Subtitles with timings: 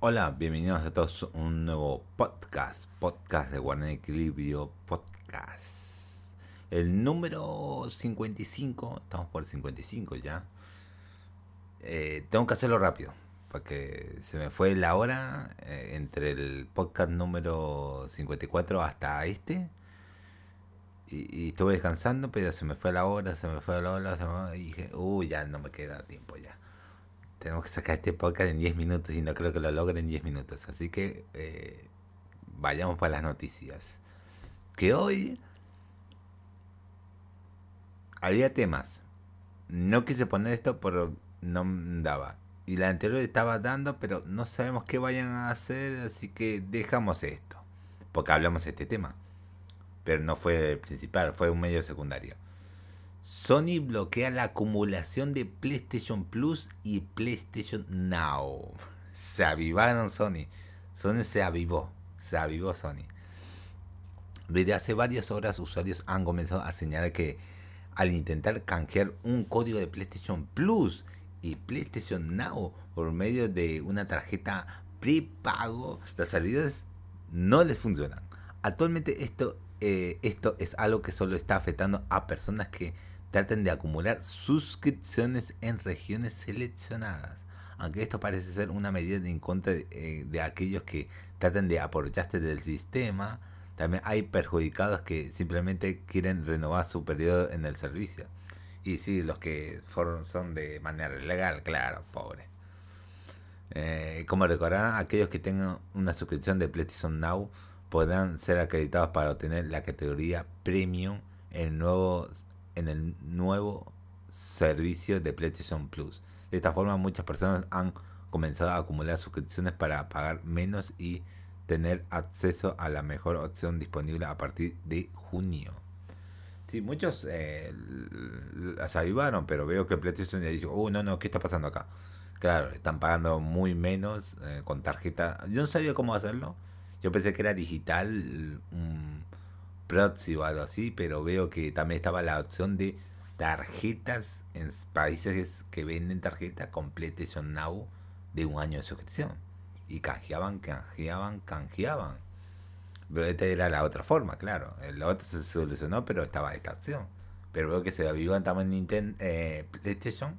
[0.00, 6.30] Hola, bienvenidos a todos a un nuevo podcast, podcast de Guardián Equilibrio, podcast.
[6.70, 10.44] El número 55, estamos por 55 ya.
[11.80, 13.12] Eh, tengo que hacerlo rápido,
[13.50, 19.68] porque se me fue la hora eh, entre el podcast número 54 hasta este.
[21.08, 24.16] Y, y, estuve descansando, pero se me fue la hora, se me fue la hora,
[24.16, 24.56] se me...
[24.58, 26.57] y dije, uy, ya no me queda tiempo ya
[27.38, 30.08] tenemos que sacar este podcast en 10 minutos y no creo que lo logren en
[30.08, 30.68] 10 minutos.
[30.68, 31.88] Así que eh,
[32.56, 34.00] vayamos para las noticias.
[34.76, 35.38] Que hoy
[38.20, 39.02] había temas.
[39.68, 41.64] No quise poner esto, pero no
[42.02, 42.36] daba.
[42.66, 47.22] Y la anterior estaba dando, pero no sabemos qué vayan a hacer, así que dejamos
[47.22, 47.56] esto.
[48.12, 49.14] Porque hablamos de este tema.
[50.04, 52.34] Pero no fue el principal, fue un medio secundario.
[53.28, 58.72] Sony bloquea la acumulación de PlayStation Plus y PlayStation Now.
[59.12, 60.46] Se avivaron Sony.
[60.94, 61.92] Sony se avivó.
[62.18, 63.04] Se avivó Sony.
[64.48, 67.36] Desde hace varias horas usuarios han comenzado a señalar que
[67.94, 71.04] al intentar canjear un código de PlayStation Plus
[71.42, 76.84] y PlayStation Now por medio de una tarjeta prepago, los servidores
[77.30, 78.22] no les funcionan.
[78.62, 82.94] Actualmente esto, eh, esto es algo que solo está afectando a personas que
[83.30, 87.36] traten de acumular suscripciones en regiones seleccionadas.
[87.78, 92.40] Aunque esto parece ser una medida en contra de, eh, aquellos que traten de aprovecharse
[92.40, 93.40] del sistema,
[93.76, 98.26] también hay perjudicados que simplemente quieren renovar su periodo en el servicio.
[98.82, 99.80] Y sí, los que
[100.22, 102.48] son de manera legal, claro, pobre.
[103.70, 107.50] Eh, como recordarán, aquellos que tengan una suscripción de PlayStation Now
[107.90, 111.20] podrán ser acreditados para obtener la categoría Premium
[111.50, 112.28] en el nuevo
[112.78, 113.92] en el nuevo
[114.28, 116.22] servicio de PlayStation Plus.
[116.50, 117.92] De esta forma muchas personas han
[118.30, 121.22] comenzado a acumular suscripciones para pagar menos y
[121.66, 125.72] tener acceso a la mejor opción disponible a partir de junio.
[126.68, 127.72] Sí, muchos eh,
[128.76, 131.86] las avivaron, pero veo que PlayStation ya dijo, oh, no, no, ¿qué está pasando acá?
[132.38, 135.44] Claro, están pagando muy menos eh, con tarjeta.
[135.48, 136.54] Yo no sabía cómo hacerlo.
[137.02, 139.24] Yo pensé que era digital, un
[139.88, 142.96] Proxy o algo así, pero veo que también estaba la opción de
[143.38, 147.88] tarjetas en países que venden tarjetas con PlayStation Now
[148.34, 149.32] de un año de suscripción.
[149.88, 152.18] Y canjeaban, canjeaban, canjeaban.
[153.12, 154.76] Pero esta era la otra forma, claro.
[154.94, 157.06] La otra se solucionó, pero estaba esta opción.
[157.52, 160.38] Pero veo que se avivan también Nintendo, eh, PlayStation,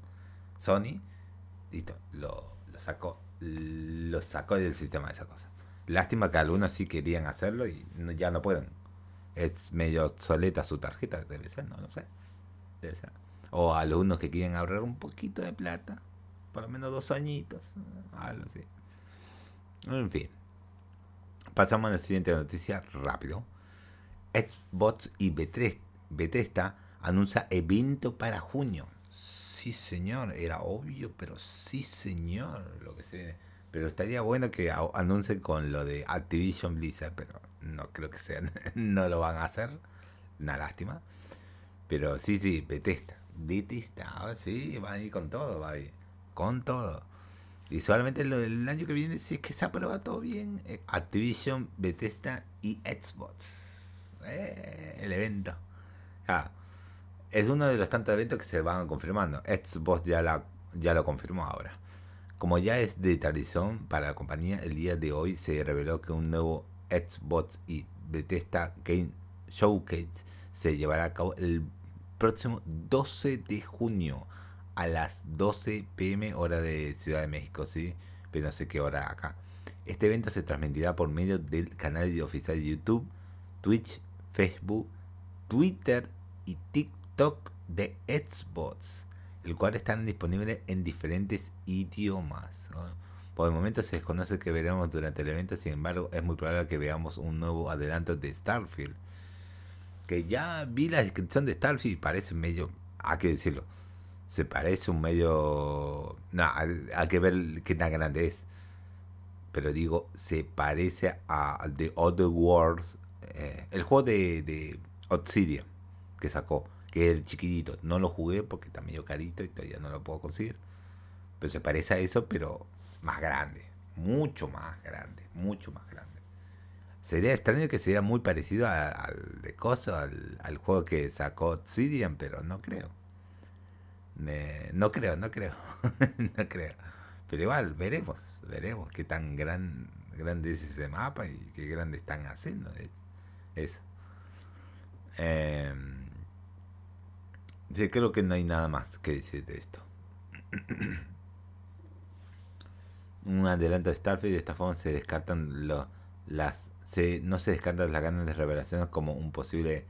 [0.59, 1.01] Sony.
[1.71, 3.19] Listo, lo, sacó.
[3.39, 5.49] Lo sacó del sistema de esa cosa.
[5.87, 7.83] Lástima que algunos sí querían hacerlo y
[8.15, 8.78] ya no pueden
[9.39, 12.05] es medio obsoleta su tarjeta, debe ser, no lo sé.
[12.81, 13.11] Debe ser.
[13.51, 16.01] O alumnos que quieren ahorrar un poquito de plata,
[16.53, 17.71] por lo menos dos añitos,
[18.17, 18.63] algo así.
[19.87, 20.29] En fin.
[21.53, 23.43] Pasamos a la siguiente noticia rápido.
[24.33, 28.87] Xbox y Bethesda anuncia evento para junio.
[29.11, 33.48] Sí, señor, era obvio, pero sí, señor, lo que se viene.
[33.71, 38.51] Pero estaría bueno que anuncien con lo de Activision Blizzard, pero no creo que sean,
[38.75, 39.69] no lo van a hacer,
[40.39, 41.01] una lástima.
[41.87, 45.91] Pero sí, sí, Bethesda, Bethesda, ahora sí, va a ir con todo, va a ir,
[46.33, 47.03] con todo.
[47.69, 50.81] Y solamente lo del año que viene, si es que se aprueba todo bien, eh,
[50.87, 54.11] Activision, Bethesda y Xbox.
[54.25, 55.55] Eh, el evento.
[56.27, 56.51] Ah,
[57.31, 59.41] es uno de los tantos eventos que se van confirmando.
[59.45, 60.43] Xbox ya, la,
[60.73, 61.71] ya lo confirmó ahora.
[62.39, 66.13] Como ya es de tradición para la compañía, el día de hoy se reveló que
[66.13, 69.09] un nuevo Xbox y Bethesda Game
[69.49, 70.07] Showcase
[70.53, 71.63] se llevará a cabo el
[72.17, 74.25] próximo 12 de junio
[74.75, 77.93] a las 12 pm hora de Ciudad de México, ¿sí?
[78.31, 79.35] Pero no sé qué hora acá.
[79.85, 83.05] Este evento se transmitirá por medio del canal oficial de YouTube,
[83.59, 83.99] Twitch,
[84.31, 84.87] Facebook,
[85.49, 86.07] Twitter
[86.45, 89.07] y TikTok de Xbox,
[89.43, 92.69] el cual están disponibles en diferentes idiomas.
[93.35, 96.67] Por el momento se desconoce que veremos durante el evento, sin embargo, es muy probable
[96.67, 98.95] que veamos un nuevo adelanto de Starfield.
[100.07, 103.63] Que ya vi la descripción de Starfield y parece medio, hay que decirlo,
[104.27, 106.17] se parece un medio...
[106.31, 108.45] No, hay que ver qué tan grande es.
[109.51, 112.97] Pero digo, se parece a The Other Worlds,
[113.33, 115.65] eh, el juego de, de Obsidian
[116.19, 117.77] que sacó, que es el chiquitito.
[117.81, 120.55] No lo jugué porque está medio carito y todavía no lo puedo conseguir.
[121.39, 122.65] Pero se parece a eso, pero
[123.01, 123.65] más grande,
[123.95, 126.19] mucho más grande, mucho más grande.
[127.03, 132.43] Sería extraño que sería muy parecido al de Coso, al, juego que sacó Obsidian, pero
[132.43, 132.89] no creo.
[134.73, 135.53] no creo, no creo,
[136.37, 136.75] no creo.
[137.29, 142.25] Pero igual, veremos, veremos qué tan gran, grande es ese mapa y qué grande están
[142.27, 142.71] haciendo
[143.55, 143.81] eso.
[145.17, 145.73] Eh,
[147.73, 149.79] sí, creo que no hay nada más que decir de esto.
[153.25, 155.67] Un adelanto de Starfield, de esta forma se descartan
[156.27, 159.85] las se, no se descartan las de revelaciones como un posible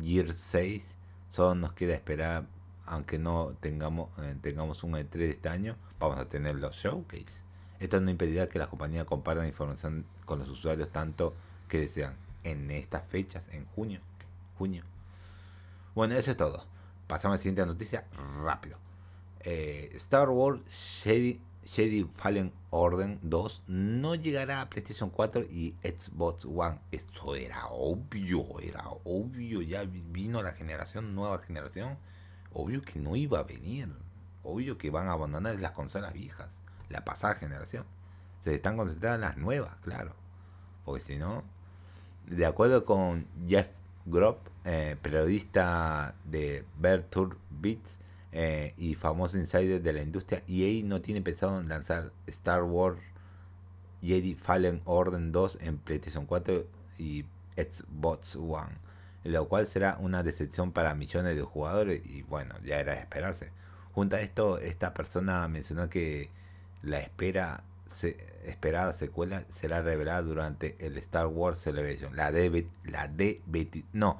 [0.00, 0.96] Gear 6.
[1.28, 2.46] Solo nos queda esperar,
[2.86, 7.42] aunque no tengamos, eh, tengamos un E3 de este año, vamos a tener los showcase.
[7.80, 11.34] Esto no impedirá que las compañías compartan información con los usuarios tanto
[11.68, 12.14] que desean
[12.44, 14.00] en estas fechas, en junio.
[14.56, 14.84] junio.
[15.94, 16.66] Bueno, eso es todo.
[17.06, 18.06] Pasamos a la siguiente noticia
[18.42, 18.78] rápido.
[19.40, 20.62] Eh, Star Wars
[21.04, 26.80] Jedi Fallen Order 2 no llegará a PlayStation 4 y Xbox One.
[26.90, 29.62] Esto era obvio, era obvio.
[29.62, 31.98] Ya vino la generación, nueva generación.
[32.52, 33.88] Obvio que no iba a venir.
[34.42, 36.48] Obvio que van a abandonar las consolas viejas,
[36.90, 37.86] la pasada generación.
[38.40, 40.14] Se están concentrando en las nuevas, claro.
[40.84, 41.44] Porque si no,
[42.26, 43.68] de acuerdo con Jeff
[44.06, 47.98] Grob, eh, periodista de Bertur Beats,
[48.36, 52.98] eh, y famoso insider de la industria, EA no tiene pensado en lanzar Star Wars
[54.02, 56.66] Jedi Fallen Order 2 en PlayStation 4
[56.98, 57.24] y
[57.56, 58.76] Xbox One,
[59.22, 63.52] lo cual será una decepción para millones de jugadores y bueno, ya era de esperarse.
[63.92, 66.28] Junto a esto, esta persona mencionó que
[66.82, 67.62] la espera
[68.44, 73.40] esperada secuela será revelada durante el Star Wars Celebration, la de la de
[73.92, 74.18] no,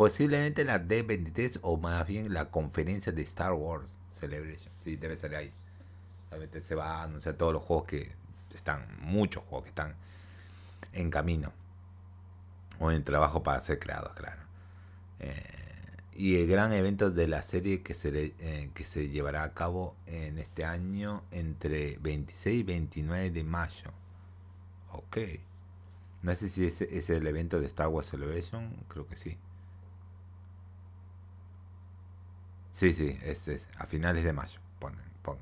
[0.00, 4.72] Posiblemente la D23 o más bien la conferencia de Star Wars Celebration.
[4.74, 5.52] Sí, debe ser ahí.
[6.62, 8.10] Se va a anunciar todos los juegos que
[8.54, 9.94] están, muchos juegos que están
[10.94, 11.52] en camino
[12.78, 14.40] o en trabajo para ser creados, claro.
[15.18, 15.69] Eh,
[16.20, 19.96] y el gran evento de la serie que se, eh, que se llevará a cabo
[20.04, 23.90] en este año entre 26 y 29 de mayo.
[24.92, 25.16] Ok.
[26.22, 29.38] No sé si ese es el evento de Star Wars Celebration, creo que sí.
[32.72, 35.40] Sí, sí, es, es a finales de mayo, ponen, ponga.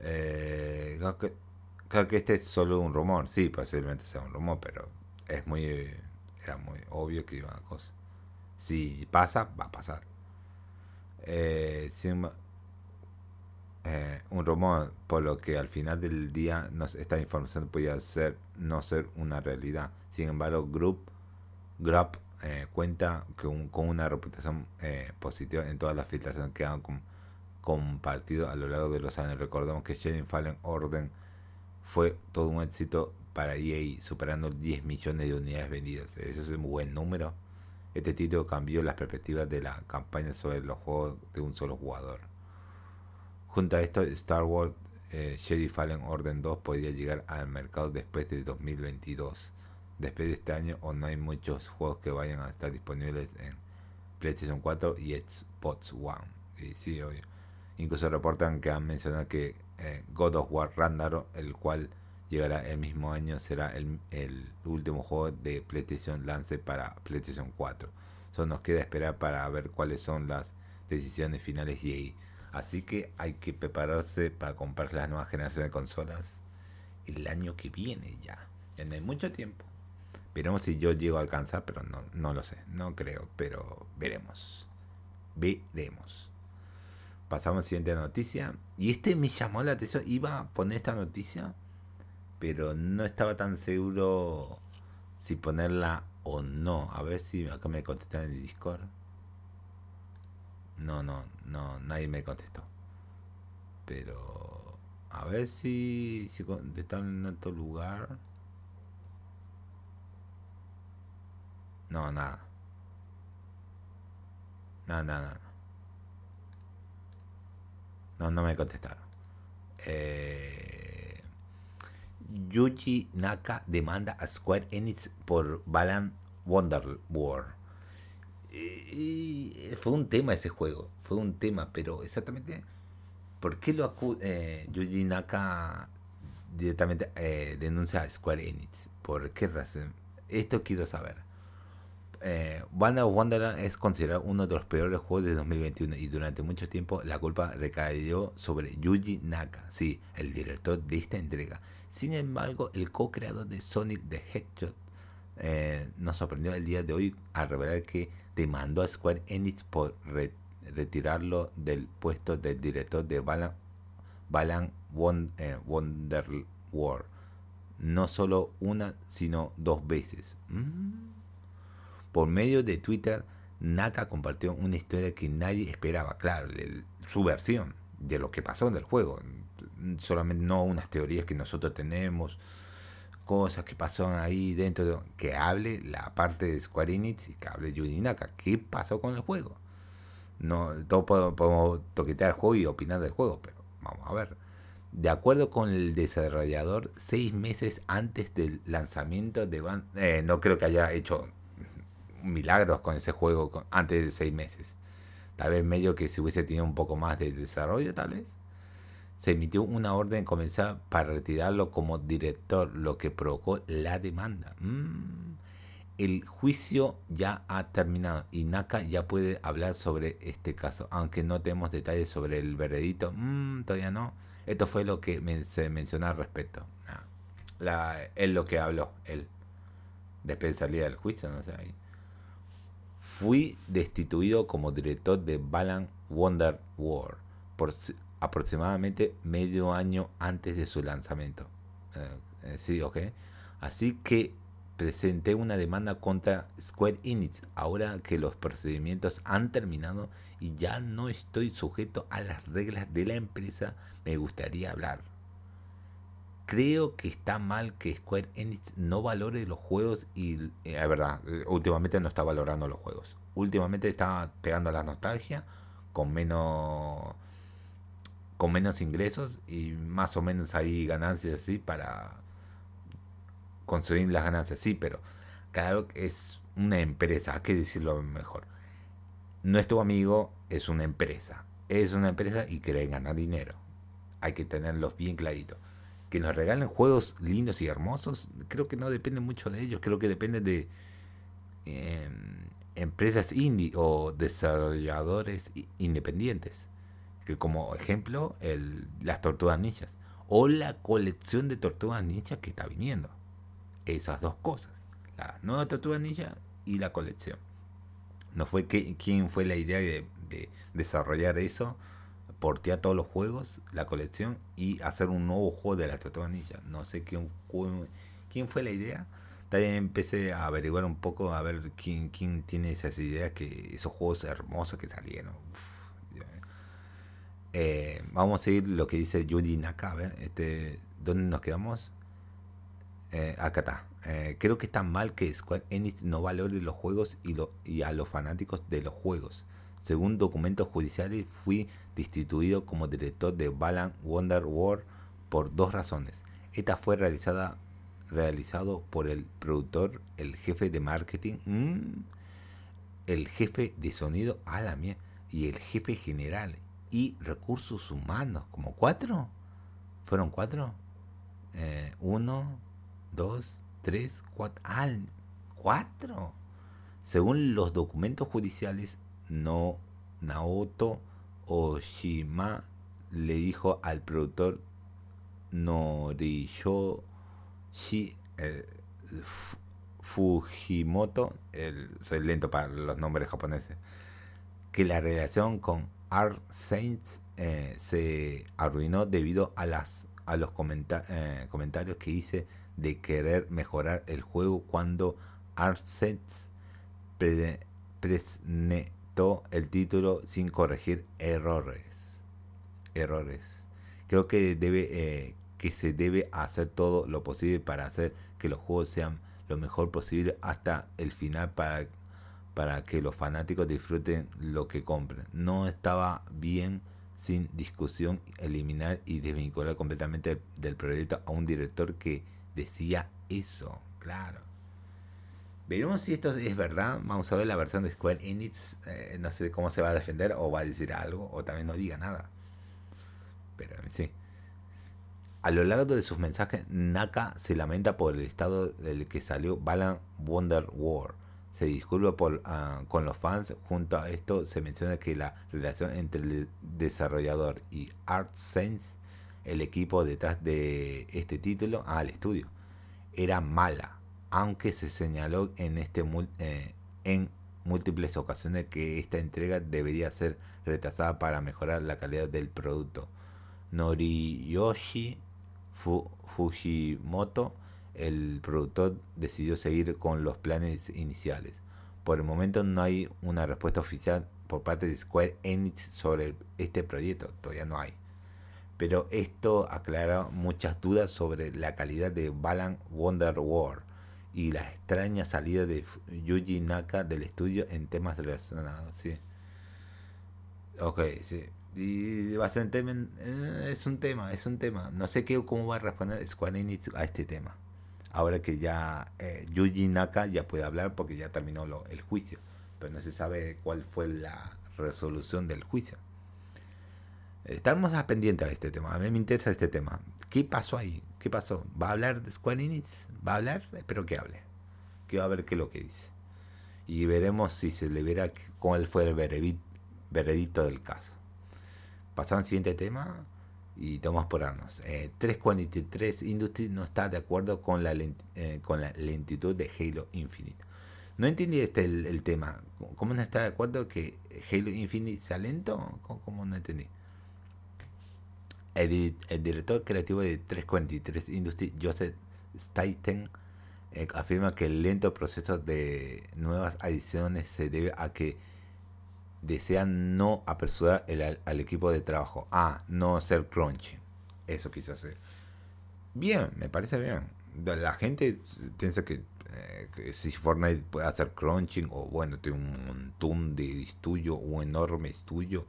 [0.00, 1.32] Eh, creo, que,
[1.88, 4.88] creo que este es solo un rumor, sí, posiblemente sea un rumor, pero
[5.28, 5.64] es muy,
[6.44, 7.92] era muy obvio que iba a cosa.
[8.58, 10.02] Si pasa, va a pasar.
[11.22, 11.90] Eh,
[13.84, 18.82] eh, un rumor, por lo que al final del día esta información podía ser no
[18.82, 19.90] ser una realidad.
[20.10, 21.10] Sin embargo, Group,
[21.78, 26.82] Grup eh, cuenta con, una reputación eh, positiva en todas las filtraciones que han
[27.62, 29.38] compartido a lo largo de los años.
[29.38, 31.10] Recordemos que Jedi Fallen Order
[31.84, 36.16] fue todo un éxito para EA, superando 10 millones de unidades vendidas.
[36.18, 37.32] Eso es un buen número.
[37.94, 42.20] Este título cambió las perspectivas de la campaña sobre los juegos de un solo jugador.
[43.48, 44.72] Junto a esto, Star Wars
[45.10, 49.54] eh, Jedi Fallen Order 2 podría llegar al mercado después de 2022
[49.98, 53.56] después de este año o no hay muchos juegos que vayan a estar disponibles en
[54.18, 56.26] PlayStation 4 y Xbox One.
[56.58, 57.22] Y sí, obvio.
[57.78, 61.88] Incluso reportan que han mencionado que eh, God of War Ragnarok, el cual
[62.28, 67.88] llegará el mismo año, será el, el, último juego de PlayStation lance para PlayStation 4.
[68.32, 70.52] Solo nos queda esperar para ver cuáles son las
[70.88, 72.14] decisiones finales y ahí.
[72.52, 76.40] Así que hay que prepararse para comprar la nueva generación de consolas
[77.06, 78.38] el año que viene ya.
[78.76, 79.64] Ya no hay mucho tiempo.
[80.34, 82.58] Veremos si yo llego a alcanzar, pero no, no lo sé.
[82.68, 84.66] No creo, pero veremos.
[85.34, 86.30] Veremos.
[87.28, 88.54] Pasamos a la siguiente noticia.
[88.76, 90.02] Y este me llamó la atención.
[90.06, 91.54] Iba a poner esta noticia,
[92.38, 94.58] pero no estaba tan seguro
[95.18, 96.90] si ponerla o no.
[96.92, 98.82] A ver si acá me contestan en el Discord.
[100.78, 102.62] No, no, no, nadie me contestó.
[103.86, 104.78] Pero
[105.10, 108.18] a ver si, si contestaron en otro lugar.
[111.90, 112.38] No, nada.
[114.86, 115.38] No, nada,
[118.18, 118.98] No, no me contestaron.
[119.86, 120.57] Eh,
[122.50, 126.12] Yuji Naka demanda a Square Enix por Balan
[126.44, 127.56] Wonder War.
[128.50, 132.64] Y fue un tema ese juego, fue un tema, pero exactamente,
[133.40, 135.88] ¿por qué lo acude eh, Yuji Naka
[136.56, 138.88] directamente eh, denuncia a Square Enix?
[139.02, 139.92] ¿Por qué razón?
[140.28, 141.27] Esto quiero saber
[142.20, 146.68] eh, Wonder Wonderland es considerado uno de los peores juegos de 2021 y durante mucho
[146.68, 151.60] tiempo la culpa recayó sobre Yuji Naka, sí, el director de esta entrega.
[151.90, 154.74] Sin embargo, el co-creador de Sonic the Hedgehog
[155.36, 159.94] eh, nos sorprendió el día de hoy al revelar que demandó a Square Enix por
[160.74, 164.72] retirarlo del puesto del director de Balan
[165.38, 166.26] eh, Wonder
[166.72, 167.04] War.
[167.78, 170.36] No solo una, sino dos veces.
[170.48, 171.17] Mm.
[172.18, 173.24] Por medio de Twitter,
[173.60, 176.48] Naka compartió una historia que nadie esperaba, claro,
[177.06, 179.20] su versión de lo que pasó en el juego.
[179.98, 182.36] Solamente no unas teorías que nosotros tenemos,
[183.24, 187.46] cosas que pasaron ahí dentro, de, que hable la parte de Square Enix y que
[187.50, 188.30] hable Yuji Naka.
[188.36, 189.56] ¿Qué pasó con el juego?
[190.40, 194.36] No, todos podemos, toquetear el juego y opinar del juego, pero vamos a ver.
[194.90, 200.58] De acuerdo con el desarrollador, seis meses antes del lanzamiento de Van, eh, no creo
[200.58, 201.28] que haya hecho
[202.22, 204.76] milagros con ese juego antes de seis meses.
[205.36, 208.34] Tal vez medio que si hubiese tenido un poco más de desarrollo, tal vez.
[209.16, 214.54] Se emitió una orden comenzar para retirarlo como director, lo que provocó la demanda.
[214.60, 215.34] Mm.
[215.98, 221.40] El juicio ya ha terminado y Naka ya puede hablar sobre este caso, aunque no
[221.40, 223.12] tenemos detalles sobre el veredicto.
[223.14, 224.12] Mm, todavía no.
[224.46, 226.66] Esto fue lo que se mencionó al respecto.
[226.86, 227.02] Ah,
[227.58, 229.28] la, él lo que habló, él.
[230.24, 231.52] Después de salir del juicio, no sé.
[231.58, 231.74] Ahí.
[233.18, 237.16] Fui destituido como director de Balan Wonder War
[237.56, 237.74] por
[238.20, 241.48] aproximadamente medio año antes de su lanzamiento.
[241.96, 242.98] Eh, eh, sí, ok.
[243.60, 244.32] Así que
[244.76, 250.08] presenté una demanda contra Square Enix ahora que los procedimientos han terminado
[250.38, 253.74] y ya no estoy sujeto a las reglas de la empresa.
[254.04, 255.00] Me gustaría hablar.
[256.48, 261.20] Creo que está mal que Square Enix no valore los juegos y, eh, es verdad,
[261.28, 263.18] eh, últimamente no está valorando los juegos.
[263.34, 265.44] Últimamente está pegando a la nostalgia
[265.92, 267.14] con menos
[268.38, 272.12] con menos ingresos y más o menos hay ganancias así para
[273.66, 274.58] conseguir las ganancias.
[274.58, 275.00] Sí, pero
[275.52, 278.46] claro que es una empresa, hay que decirlo mejor.
[279.42, 281.44] No es tu amigo, es una empresa.
[281.68, 283.52] Es una empresa y quiere ganar dinero.
[284.22, 285.58] Hay que tenerlos bien claritos
[286.10, 289.98] que nos regalen juegos lindos y hermosos, creo que no depende mucho de ellos, creo
[289.98, 290.68] que depende de
[291.66, 296.66] em, empresas indie o desarrolladores independientes,
[297.26, 299.96] que como ejemplo el, las tortugas ninjas
[300.28, 303.10] o la colección de tortugas ninjas que está viniendo.
[303.86, 304.70] Esas dos cosas,
[305.16, 306.36] la nueva tortuga ninja
[306.66, 307.38] y la colección.
[308.34, 311.76] No fue que, quién fue la idea de, de desarrollar eso
[312.38, 316.30] portear todos los juegos, la colección y hacer un nuevo juego de la Tortuga.
[316.68, 317.28] No sé quién,
[318.32, 319.06] quién fue la idea.
[319.48, 323.92] También empecé a averiguar un poco a ver quién, quién tiene esas ideas, que esos
[323.92, 325.34] juegos hermosos que salieron.
[327.54, 329.92] Eh, vamos a seguir lo que dice Yuji Naka.
[329.92, 331.92] A ver, este, ¿dónde nos quedamos?
[333.12, 333.84] Eh, acá está.
[334.04, 337.82] Eh, creo que está mal que Square Enix no valore los juegos y, lo, y
[337.82, 339.44] a los fanáticos de los juegos.
[339.80, 341.68] Según documentos judiciales, fui
[341.98, 344.84] destituido como director de Balan Wonder War
[345.28, 346.14] por dos razones.
[346.52, 347.58] Esta fue realizada
[348.08, 352.04] realizado por el productor, el jefe de marketing, mm,
[353.08, 354.96] el jefe de sonido, a la mía,
[355.30, 356.56] y el jefe general
[356.90, 359.28] y recursos humanos, como cuatro.
[360.06, 360.72] ¿Fueron cuatro?
[361.54, 362.58] Eh, uno,
[363.12, 364.62] dos, tres, cuatro.
[365.56, 366.32] Cuatro.
[367.02, 368.96] Según los documentos judiciales,
[369.28, 369.76] no
[370.20, 371.00] Naoto
[371.48, 372.64] Oshima
[373.10, 374.60] le dijo al productor
[375.50, 376.86] Noriyoshi
[380.00, 381.34] Fujimoto,
[382.00, 383.76] soy lento para los nombres japoneses,
[384.72, 390.50] que la relación con Art Saints eh, se arruinó debido a las a los
[391.08, 395.16] eh, comentarios que hice de querer mejorar el juego cuando
[395.56, 396.48] Art Saints
[399.50, 402.22] el título sin corregir errores.
[402.94, 403.64] Errores.
[404.06, 408.60] Creo que debe eh, que se debe hacer todo lo posible para hacer que los
[408.60, 411.88] juegos sean lo mejor posible hasta el final para,
[412.54, 415.26] para que los fanáticos disfruten lo que compren.
[415.32, 416.80] No estaba bien
[417.16, 422.22] sin discusión eliminar y desvincular completamente del proyecto a un director que
[422.54, 424.47] decía eso, claro.
[425.68, 426.98] Veremos si esto es verdad.
[427.04, 428.76] Vamos a ver la versión de Square Enix.
[428.86, 431.66] Eh, no sé cómo se va a defender o va a decir algo o también
[431.66, 432.30] no diga nada.
[433.58, 434.10] Pero sí.
[435.42, 439.58] A lo largo de sus mensajes, Naka se lamenta por el estado del que salió
[439.58, 441.14] Balan Wonder War.
[441.52, 443.54] Se disculpa por, ah, con los fans.
[443.68, 448.96] Junto a esto se menciona que la relación entre el desarrollador y Art Sense,
[449.44, 452.46] el equipo detrás de este título, al ah, estudio,
[453.12, 453.97] era mala
[454.30, 456.04] aunque se señaló en, este,
[456.38, 457.28] eh,
[457.64, 463.08] múltiples ocasiones que esta entrega debería ser retrasada para mejorar la calidad del producto.
[463.70, 465.18] Noriyoshi
[465.74, 467.52] Fujimoto,
[467.94, 471.54] el productor, decidió seguir con los planes iniciales.
[472.04, 476.82] Por el momento no hay una respuesta oficial por parte de Square Enix sobre este
[476.82, 477.92] proyecto, todavía no hay.
[478.78, 483.87] Pero esto aclara muchas dudas sobre la calidad de Balan Wonder War
[484.38, 485.84] y la extraña salida de
[486.24, 488.94] Yuji Naka del estudio en temas relacionados.
[488.94, 489.18] ¿sí?
[490.78, 491.44] Ok, sí.
[491.74, 494.92] Y bastante eh, es un tema, es un tema.
[494.92, 497.56] No sé qué, cómo va a responder Square Enix a este tema.
[498.12, 502.38] Ahora que ya eh, Yuji Naka ya puede hablar porque ya terminó el juicio.
[502.78, 505.98] Pero no se sabe cuál fue la resolución del juicio.
[507.44, 508.94] Estamos pendientes a este tema.
[508.94, 509.98] A mí me interesa este tema.
[510.30, 511.02] ¿Qué pasó ahí?
[511.18, 511.66] ¿Qué pasó?
[511.80, 513.08] ¿Va a hablar de Square Enix?
[513.26, 513.68] ¿Va a hablar?
[513.76, 514.40] Espero que hable.
[515.06, 516.10] Que va a ver qué es lo que dice.
[516.86, 521.12] Y veremos si se le verá cuál fue el veredicto del caso.
[522.14, 523.24] Pasamos al siguiente tema
[523.76, 524.82] y tomamos por arnos.
[525.18, 530.08] 343 eh, Industries no está de acuerdo con la, eh, con la lentitud de Halo
[530.12, 530.64] Infinite.
[531.16, 532.62] No entendí este el, tema.
[532.96, 534.16] ¿Cómo no está de acuerdo que
[534.50, 535.98] Halo Infinite sea lento?
[536.02, 536.86] ¿Cómo, no entendí?
[538.78, 542.14] El, director creativo de 343 Industries, Joseph
[542.56, 543.28] Staiten,
[543.90, 548.36] eh, afirma que el lento proceso de nuevas adiciones se debe a que
[549.42, 552.46] desean no apresurar el, al, equipo de trabajo.
[552.52, 553.98] Ah, no ser crunching.
[554.46, 555.16] Eso quiso hacer.
[556.14, 557.26] Bien, me parece bien.
[557.64, 558.38] La gente
[558.76, 559.22] piensa que,
[559.54, 565.08] eh, si Fortnite puede hacer crunching o bueno, tiene un montón de estudio, un enorme
[565.08, 565.66] estudio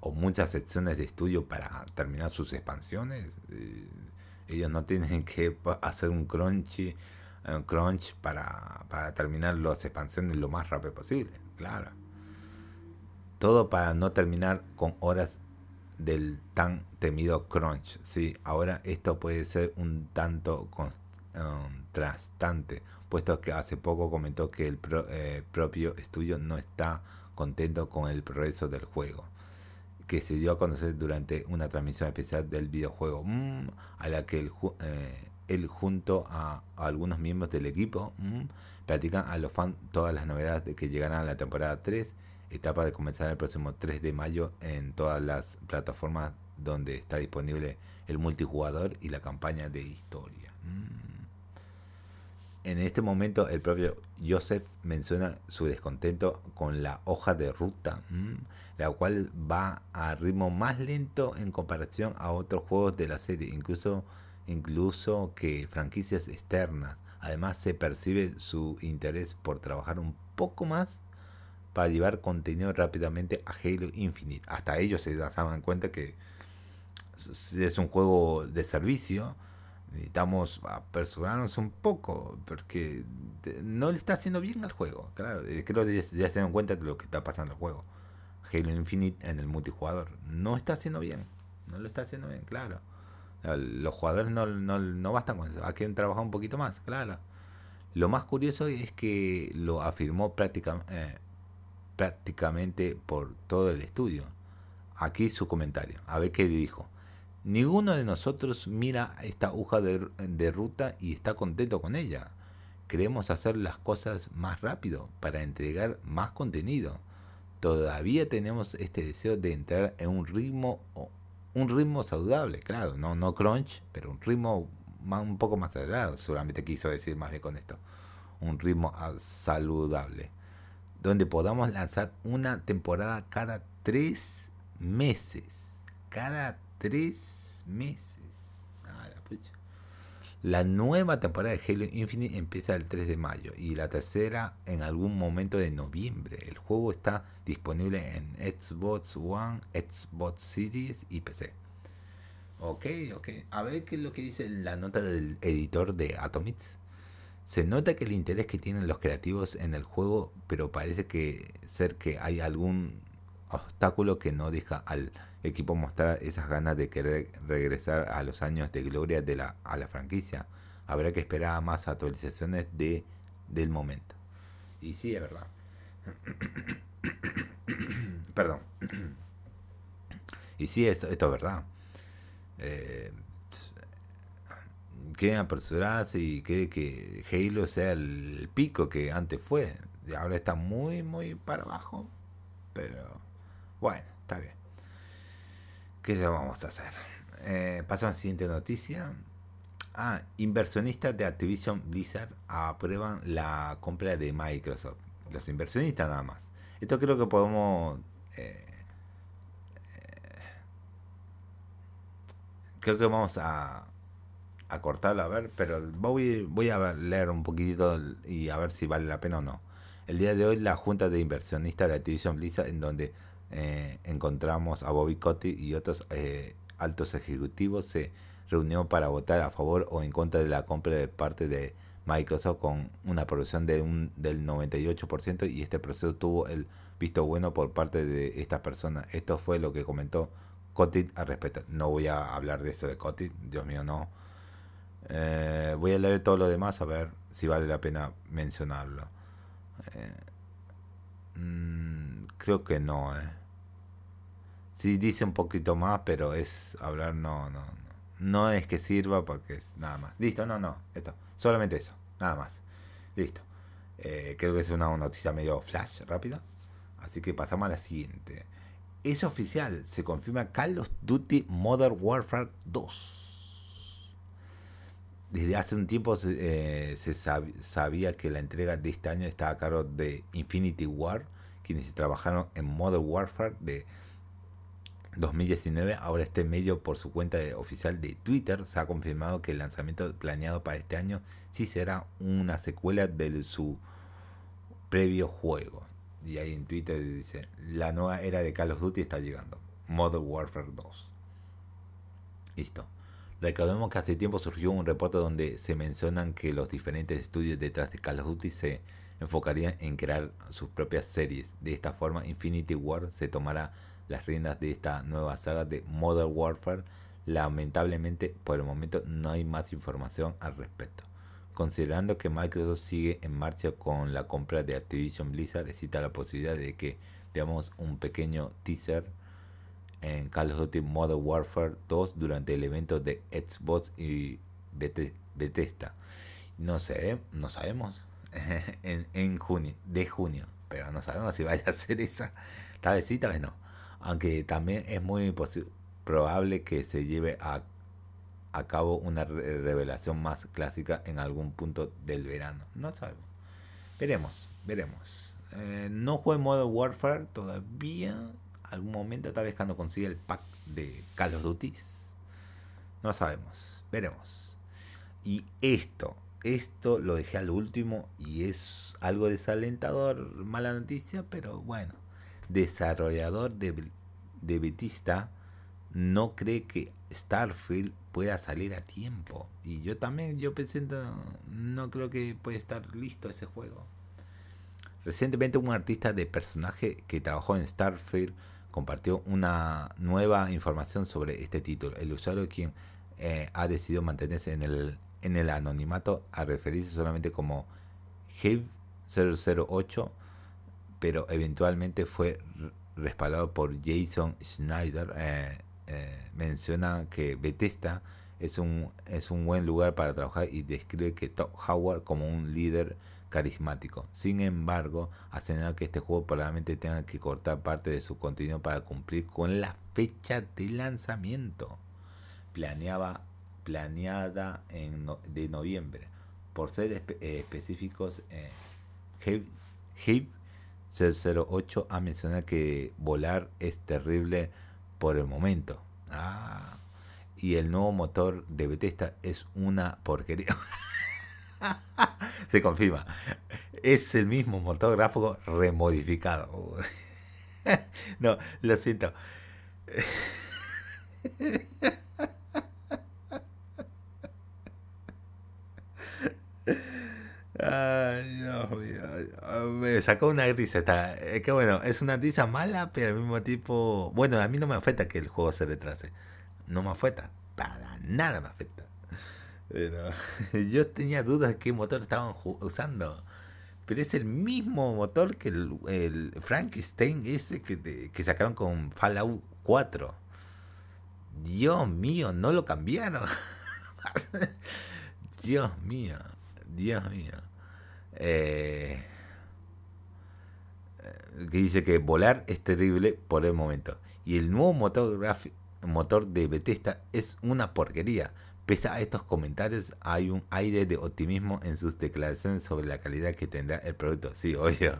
[0.00, 3.88] o muchas secciones de estudio para terminar sus expansiones, eh,
[4.48, 6.96] ellos no tienen que hacer un crunchy,
[7.46, 11.90] un crunch para, para terminar las expansiones lo más rápido posible, claro.
[13.38, 15.38] Todo para no terminar con horas
[16.04, 17.98] del tan temido crunch.
[18.02, 24.78] Sí, ahora esto puede ser un tanto contrastante, puesto que hace poco comentó que el
[25.08, 27.02] eh, propio estudio no está
[27.34, 29.24] contento con el progreso del juego,
[30.10, 33.68] que se dio a conocer durante una transmisión especial del videojuego, mm,
[33.98, 38.42] a la que él, eh, junto a, algunos miembros del equipo mm,
[38.86, 42.12] platican a los fans todas las novedades que llegarán a la temporada 3
[42.50, 47.78] etapa de comenzar el próximo 3 de mayo en todas las plataformas donde está disponible
[48.08, 50.52] el multijugador y la campaña de historia.
[50.64, 51.19] Mm.
[52.62, 53.96] En este momento el propio
[54.26, 58.02] Joseph menciona su descontento con la hoja de ruta,
[58.76, 63.48] la cual va a ritmo más lento en comparación a otros juegos de la serie,
[63.48, 64.04] incluso,
[64.46, 66.96] incluso que franquicias externas.
[67.20, 71.00] Además se percibe su interés por trabajar un poco más
[71.72, 74.44] para llevar contenido rápidamente a Halo Infinite.
[74.48, 76.14] Hasta ellos se daban cuenta que
[77.54, 79.34] es un juego de servicio.
[79.92, 83.04] Necesitamos apresurarnos un poco porque
[83.62, 85.10] no le está haciendo bien al juego.
[85.14, 87.84] Claro, creo que ya, se dan cuenta de lo que está pasando el juego.
[88.52, 91.26] Halo Infinite en el multijugador no está haciendo bien.
[91.70, 92.80] No lo está haciendo bien, claro.
[93.42, 95.64] Los jugadores no, no, bastan con eso.
[95.64, 97.18] Hay que trabajar un poquito más, claro.
[97.94, 100.92] Lo más curioso es que lo afirmó prácticamente.
[100.94, 101.18] Eh,
[102.00, 104.24] prácticamente por todo el estudio.
[104.96, 106.88] Aquí su comentario, a ver qué dijo.
[107.44, 112.30] Ninguno de nosotros mira esta hoja de, ruta y está contento con ella.
[112.86, 116.98] Queremos hacer las cosas más rápido para entregar más contenido.
[117.60, 120.80] Todavía tenemos este deseo de entrar en un ritmo
[121.52, 124.68] un ritmo saludable, claro, no no crunch, pero un ritmo
[125.02, 127.76] un poco más acelerado, seguramente quiso decir más bien con esto.
[128.40, 130.30] Un ritmo saludable
[131.02, 134.48] donde podamos lanzar una temporada cada tres
[134.78, 135.80] meses.
[136.08, 138.62] Cada tres meses.
[138.86, 139.08] Ah,
[140.42, 144.82] la, nueva temporada de Halo Infinite empieza el 3 de mayo y la tercera en
[144.82, 146.38] algún momento de noviembre.
[146.48, 151.52] El juego está disponible en Xbox One, Xbox Series y PC.
[152.58, 153.28] Ok, ok.
[153.50, 156.76] A ver qué es lo que dice la nota del editor de Atomics.
[157.44, 161.52] Se nota que el interés que tienen los creativos en el juego, pero parece que
[161.68, 163.00] ser que hay algún
[163.50, 168.70] obstáculo que no deja al equipo mostrar esas ganas de querer regresar a los años
[168.72, 170.46] de gloria de la, a la franquicia.
[170.86, 173.04] Habrá que esperar a más actualizaciones de,
[173.48, 174.14] del momento.
[174.80, 175.46] Y sí, es verdad.
[178.34, 178.60] Perdón.
[180.58, 181.64] y sí, esto, esto es verdad.
[182.58, 183.12] Eh,
[185.16, 189.76] quieren apresurarse y quieren que Halo sea el pico que antes fue.
[190.16, 192.06] Ahora está muy, muy para abajo.
[192.72, 193.20] Pero
[193.80, 194.54] bueno, está bien.
[196.02, 196.92] ¿Qué vamos a hacer?
[197.42, 199.12] Eh, pasamos a la siguiente noticia.
[199.94, 204.98] Ah, inversionistas de Activision Blizzard aprueban la compra de Microsoft.
[205.30, 206.50] Los inversionistas nada más.
[206.80, 208.00] Esto creo que podemos...
[208.36, 208.64] Eh,
[209.96, 210.38] eh,
[212.80, 213.86] creo que vamos a,
[214.80, 219.06] cortarlo a ver, pero voy, voy a leer un poquitito y a ver si vale
[219.06, 219.60] la pena o no.
[220.06, 223.12] El día de hoy la Junta de Inversionistas de Activision Blizzard, en donde
[223.50, 228.12] eh, encontramos a Bobby Kotick y otros eh, altos ejecutivos, se
[228.48, 231.74] reunió para votar a favor o en contra de la compra de parte de
[232.06, 236.66] Microsoft con una aprobación de un, del 98% y este proceso tuvo el
[236.98, 239.12] visto bueno por parte de estas personas.
[239.14, 240.30] Esto fue lo que comentó
[240.74, 241.62] Kotick al respecto.
[241.68, 244.08] No voy a hablar de eso de Kotick, Dios mío, no.
[245.08, 249.08] Eh, voy a leer todo lo demás a ver si vale la pena mencionarlo.
[251.36, 253.39] Mm, creo que no, eh.
[254.80, 257.80] Sí dice un poquito más, pero es hablar, no, no, no.
[258.18, 260.14] No es que sirva porque es nada más.
[260.18, 261.14] Listo, no, no, esto.
[261.36, 262.60] Solamente eso, nada más.
[263.14, 263.42] Listo.
[263.98, 266.40] Eh, creo que es una noticia medio flash, rápida.
[267.00, 268.46] Así que pasamos a la siguiente.
[269.04, 274.16] Es oficial, se confirma Call of Duty Modern Warfare 2.
[275.30, 276.96] Desde hace un tiempo se, eh,
[277.60, 281.26] sabía que la entrega de este año estaba a cargo de Infinity War,
[281.62, 283.84] quienes trabajaron en Modern Warfare de
[285.16, 289.58] 2019, ahora este medio por su cuenta oficial de Twitter se ha confirmado que el
[289.58, 291.20] lanzamiento planeado para este año
[291.52, 293.76] sí será una secuela de su
[294.88, 295.86] previo juego.
[296.24, 299.58] Y ahí en Twitter dice, la nueva era de Call of Duty está llegando.
[299.88, 301.08] Modern Warfare 2.
[302.56, 302.86] Listo.
[303.40, 307.90] Recordemos que hace tiempo surgió un reporte donde se mencionan que los diferentes estudios detrás
[307.90, 308.82] de Call of Duty se
[309.18, 311.52] enfocarían en crear sus propias series.
[311.60, 313.72] De esta forma, Infinity War se tomará
[314.10, 316.82] las riendas de esta nueva saga de Modern Warfare.
[317.26, 321.04] Lamentablemente, por el momento no hay más información al respecto.
[321.54, 326.56] Considerando que Microsoft sigue en marcha con la compra de Activision Blizzard, existe la posibilidad
[326.56, 326.96] de que
[327.32, 329.04] veamos un pequeño teaser
[330.02, 334.40] en Call of Duty Modern Warfare 2 durante el evento de Xbox y
[334.72, 335.94] Bethesda.
[336.58, 338.08] No sé, no sabemos.
[338.82, 342.32] en, en junio, de junio, pero no sabemos si vaya a ser esa.
[342.80, 343.60] Tal vez sí, tal vez no
[344.00, 345.34] aunque también es muy
[346.04, 347.62] probable que se lleve a,
[348.66, 352.64] cabo una revelación más clásica en algún punto del verano.
[352.74, 353.22] No sabemos.
[353.98, 355.34] Veremos, veremos.
[355.52, 358.16] Eh, no juego en modo Warfare todavía.
[358.64, 361.72] Algún momento, tal vez cuando consiga el pack de Call of Duty.
[363.02, 363.82] No sabemos.
[363.92, 364.56] Veremos.
[365.24, 372.00] Y esto, esto lo dejé al último y es algo desalentador, mala noticia, pero bueno
[372.52, 373.90] desarrollador de,
[374.42, 375.30] de Betista
[375.92, 379.48] no cree que Starfield pueda salir a tiempo.
[379.64, 380.86] Y yo también, yo pensé,
[381.50, 383.84] no, creo que pueda estar listo ese juego.
[385.04, 388.34] Recientemente un artista de personaje que trabajó en Starfield
[388.70, 391.96] compartió una nueva información sobre este título.
[391.96, 392.72] El usuario quien
[393.18, 397.66] eh, ha decidido mantenerse en el, en el anonimato a referirse solamente como
[398.42, 398.64] Hive
[399.08, 400.12] 008
[401.00, 402.38] pero eventualmente fue
[402.96, 405.12] respaldado por Jason Schneider.
[405.16, 405.58] Eh,
[405.88, 408.02] eh, menciona que Bethesda
[408.38, 412.54] es un, es un buen lugar para trabajar y describe que Todd Howard como un
[412.54, 412.96] líder
[413.28, 414.06] carismático.
[414.12, 418.82] Sin embargo, asegura que este juego probablemente tenga que cortar parte de su contenido para
[418.82, 421.78] cumplir con la fecha de lanzamiento
[422.52, 423.22] planeaba,
[423.64, 426.06] planeada en de noviembre.
[426.52, 428.50] Por ser eh, específicos, eh,
[430.92, 434.50] 008 ha mencionado que volar es terrible
[434.98, 435.80] por el momento.
[436.10, 436.78] Ah,
[437.36, 440.56] y el nuevo motor de Bethesda es una porquería.
[442.50, 443.06] Se confirma.
[443.82, 446.76] Es el mismo motor gráfico remodificado.
[448.18, 449.12] no, lo siento.
[457.58, 457.64] Ay,
[459.70, 460.78] Me sacó una risa.
[460.78, 464.12] Está, es que bueno, es una risa mala, pero al mismo tiempo.
[464.14, 466.12] Bueno, a mí no me afecta que el juego se retrase.
[466.66, 467.30] No me afecta.
[467.56, 468.84] Para nada me afecta.
[469.68, 470.10] Pero
[470.70, 473.22] yo tenía dudas de qué motor estaban usando.
[473.86, 479.42] Pero es el mismo motor que el, el Frankenstein ese que, que sacaron con Fallout
[479.64, 480.14] 4.
[481.44, 483.28] Dios mío, no lo cambiaron.
[485.42, 486.18] Dios mío,
[486.66, 487.49] Dios mío.
[488.22, 489.02] Eh,
[491.50, 493.98] que dice que volar es terrible por el momento.
[494.24, 498.32] Y el nuevo motor de Bethesda es una porquería.
[498.66, 503.34] Pese a estos comentarios, hay un aire de optimismo en sus declaraciones sobre la calidad
[503.34, 504.34] que tendrá el producto.
[504.34, 504.92] Sí, oye,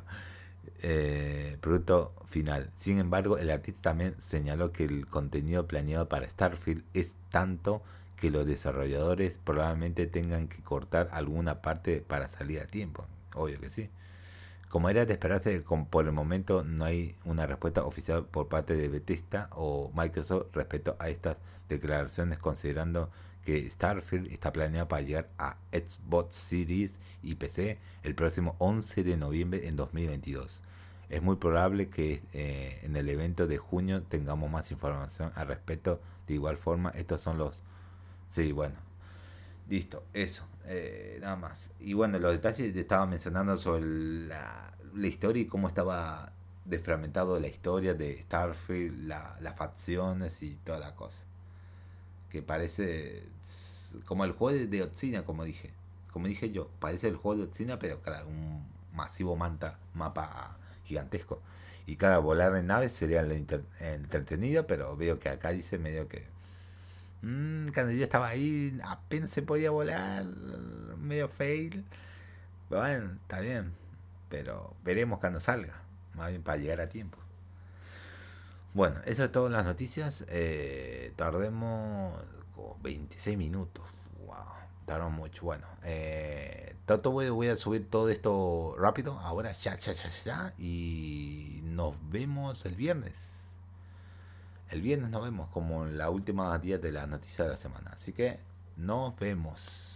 [0.83, 2.71] eh, producto final.
[2.79, 7.83] Sin embargo, el artista también señaló que el contenido planeado para Starfield es tanto
[8.21, 13.07] que los desarrolladores probablemente tengan que cortar alguna parte para salir a tiempo.
[13.35, 13.91] Obvio que sí.
[14.69, 18.89] Como era de esperarse, por el momento no hay una respuesta oficial por parte de
[18.89, 23.11] Bethesda o Microsoft respecto a estas declaraciones, considerando
[23.45, 29.17] que Starfield está planeado para llegar a Xbox Series y PC el próximo 11 de
[29.17, 30.63] noviembre en 2022.
[31.09, 36.01] Es muy probable que eh, en el evento de junio tengamos más información al respecto.
[36.29, 37.65] De igual forma, estos son los...
[38.31, 38.77] Sí, bueno.
[39.69, 40.45] Listo, eso.
[40.67, 41.71] Eh, nada más.
[41.81, 43.85] Y bueno, los detalles te estaba mencionando sobre
[44.29, 46.33] la, historia y cómo estaba
[46.65, 51.25] desfragmentado la historia de Starfield, las facciones y toda la cosa.
[52.31, 53.25] Que parece
[54.07, 55.73] como el juego de Otsina, como dije.
[56.13, 58.65] Como dije yo, parece el juego de Otsina, pero claro, un
[58.95, 61.41] masivo manta, mapa gigantesco.
[61.87, 63.23] Y cada volar en naves sería
[63.81, 66.27] entretenido, pero veo que acá dice medio que
[67.23, 70.25] Mm, cuando yo estaba ahí, apenas se podía volar,
[70.99, 71.85] medio fail.
[72.71, 73.75] Bueno, está bien,
[74.29, 75.83] pero veremos cuando salga,
[76.15, 77.19] más bien para llegar a tiempo.
[78.73, 80.25] Bueno, eso es todo las noticias.
[80.29, 82.15] Eh, tardemos
[82.83, 83.85] 26 minutos.
[84.27, 84.37] Wow,
[84.87, 85.45] tardamos mucho.
[85.45, 89.19] Bueno, eh, voy, voy, a subir todo esto rápido.
[89.21, 90.55] Ahora, ya, ya, ya, ya.
[90.59, 93.40] Y nos vemos el viernes
[94.71, 97.91] el viernes nos vemos como en la última día de la noticia de la semana.
[97.93, 98.39] Así que
[98.77, 99.90] nos vemos.